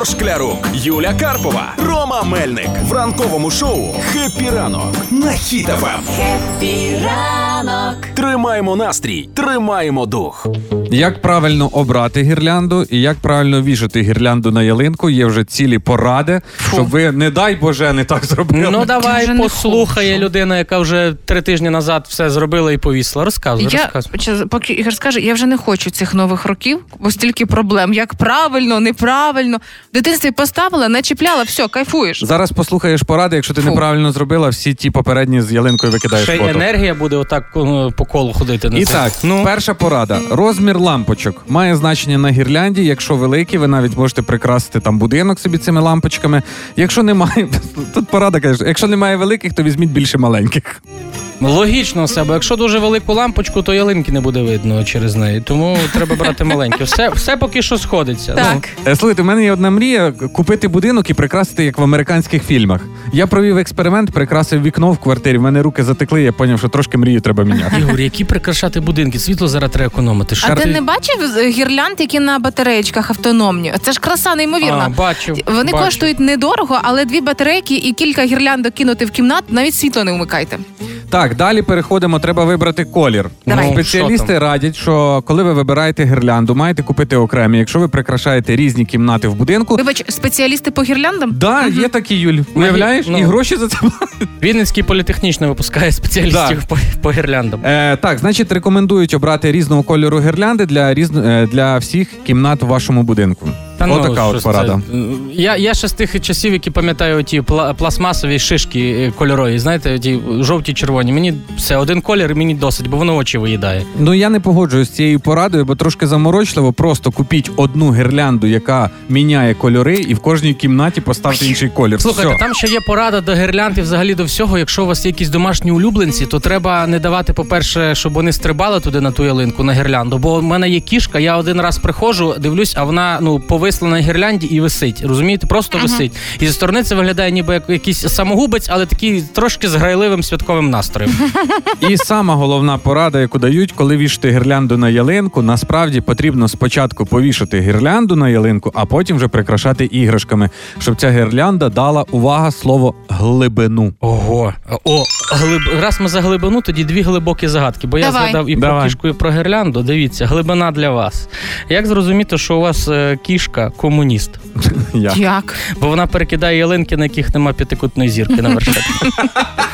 [0.00, 6.00] Ігор Шклярук, Юля Карпова, Рома Мельник в ранковому шоу «Happy ранок» на Хіт-ФМ.
[7.04, 8.06] ранок.
[8.14, 10.46] Тримаємо настрій, тримаємо дух.
[10.90, 16.40] Як правильно обрати гірлянду і як правильно вішати гірлянду на ялинку, є вже цілі поради,
[16.72, 18.68] щоб ви, не дай Боже, не так зробили.
[18.70, 23.24] Ну давай послухає людина, яка вже три тижні назад все зробила і повісила.
[23.24, 24.46] Розказуй, Я розказуй.
[24.46, 27.92] поки Ігор скаже, я вже не хочу цих нових років, бо стільки проблем.
[27.92, 29.60] Як правильно, неправильно.
[29.90, 32.24] В дитинстві поставила, не чіпляла, все, кайфуєш.
[32.24, 33.68] Зараз послухаєш поради, якщо ти Фу.
[33.68, 36.50] неправильно зробила, всі ті попередні з ялинкою викидаєш Ще й фото.
[36.50, 38.70] енергія буде отак ну, по колу ходити.
[38.70, 38.92] На І це.
[38.92, 40.20] так, ну перша порада.
[40.30, 42.84] Розмір лампочок має значення на гірлянді.
[42.84, 46.42] Якщо великі, ви навіть можете прикрасити там будинок собі цими лампочками.
[46.76, 47.48] Якщо немає,
[47.94, 50.82] тут порада каже, якщо немає великих, то візьміть більше маленьких.
[51.40, 55.40] Логічно все, бо якщо дуже велику лампочку, то ялинки не буде видно через неї.
[55.40, 56.84] Тому треба брати маленькі.
[56.84, 58.34] Все, все поки що сходиться.
[58.38, 58.68] Ну, Так.
[58.86, 62.80] Е, Слухайте, у мене є одна мрія купити будинок і прикрасити, як в американських фільмах.
[63.12, 65.38] Я провів експеримент, прикрасив вікно в квартирі.
[65.38, 67.76] В мене руки затекли, я зрозумів, що трошки мрію треба міняти.
[67.78, 69.18] Ігор, які прикрашати будинки?
[69.18, 70.36] Світло зараз треба економити.
[70.42, 73.72] А ти не бачив гірлянд, які на батареєчках автономні?
[73.82, 74.82] Це ж краса неймовірна.
[74.86, 75.34] А, бачу.
[75.46, 75.84] Вони бачу.
[75.84, 80.58] коштують недорого, але дві батарейки і кілька гірляндок кинути в кімнату, навіть світло не вмикайте.
[81.10, 82.18] Так, далі переходимо.
[82.18, 83.30] Треба вибрати колір.
[83.46, 83.66] Давай.
[83.66, 84.42] Ну, Спеціалісти що там?
[84.42, 87.58] радять, що коли ви вибираєте гірлянду, маєте купити окремі.
[87.58, 89.76] Якщо ви прикрашаєте різні кімнати в будинку.
[89.76, 91.32] Вибач, спеціалісти по гірляндам?
[91.34, 92.38] Да, є такі Юль.
[92.54, 93.06] Уявляєш?
[93.08, 93.18] ну.
[93.18, 94.28] І гроші за це платять.
[94.42, 97.60] Вінницький політехнічний випускає спеціалістів по, по гірляндам.
[97.64, 102.66] Е, так, значить, рекомендують обрати різного кольору гірлянди для різно, е, для всіх кімнат в
[102.66, 103.48] вашому будинку.
[103.80, 104.80] Та Отака ну, от порада.
[104.90, 104.96] це.
[105.32, 107.42] Я, я ще з тих часів, які пам'ятаю ті
[107.76, 111.12] пластмасові шишки е, кольорові, знаєте, ті жовті, червоні.
[111.12, 113.82] Мені все один колір, мені досить, бо воно очі виїдає.
[113.98, 116.72] Ну я не погоджуюсь з цією порадою, бо трошки заморочливо.
[116.72, 122.00] Просто купіть одну гірлянду, яка міняє кольори, і в кожній кімнаті поставте інший колір.
[122.00, 122.38] Слухайте, Все.
[122.38, 124.58] там ще є порада до гірлянд і взагалі до всього.
[124.58, 128.80] Якщо у вас є якісь домашні улюбленці, то треба не давати, по-перше, щоб вони стрибали
[128.80, 130.18] туди на ту ялинку, на гірлянду.
[130.18, 133.98] Бо в мене є кішка, я один раз приходжу, дивлюсь, а вона ну повисла на
[133.98, 135.02] гірлянді і висить.
[135.04, 136.12] Розумієте, просто висить.
[136.40, 140.70] І зі сторони це виглядає ніби як якийсь самогубець, але такий трошки з грайливим святковим
[140.70, 141.12] настроєм.
[141.88, 147.60] І сама головна порада, яку дають, коли вішати гірлянду на ялинку, насправді потрібно спочатку повішати
[147.60, 153.92] гірлянду на ялинку, а потім вже прикрашати іграшками, щоб ця гірлянда дала увага слово глибину.
[154.00, 154.54] Ого,
[154.84, 155.60] о, глиб...
[155.80, 157.86] раз ми за глибину, тоді дві глибокі загадки.
[157.86, 158.84] Бо я згадав і про Давай.
[158.84, 159.82] кішку, і про гірлянду.
[159.82, 161.28] Дивіться, глибина для вас.
[161.68, 163.18] Як зрозуміти, що у вас е,
[163.60, 164.30] кішка комуніст?
[165.16, 165.54] Як?
[165.80, 168.76] Бо вона перекидає ялинки, на яких нема п'ятикутної зірки на вершині.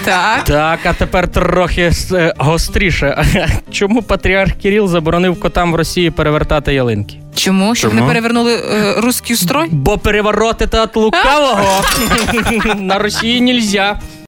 [0.04, 0.44] Так.
[0.44, 3.24] Так, а тепер трохи е, гостріше.
[3.70, 7.14] Чому патріарх Кіріл заборонив котам в Росії перевертати ялинки?
[7.34, 7.74] Чому?
[7.74, 8.02] Щоб Чому?
[8.02, 9.68] не перевернули е, руський строй?
[9.70, 11.84] Бо перевороти та от лукавого
[12.78, 14.00] на Росії нельзя.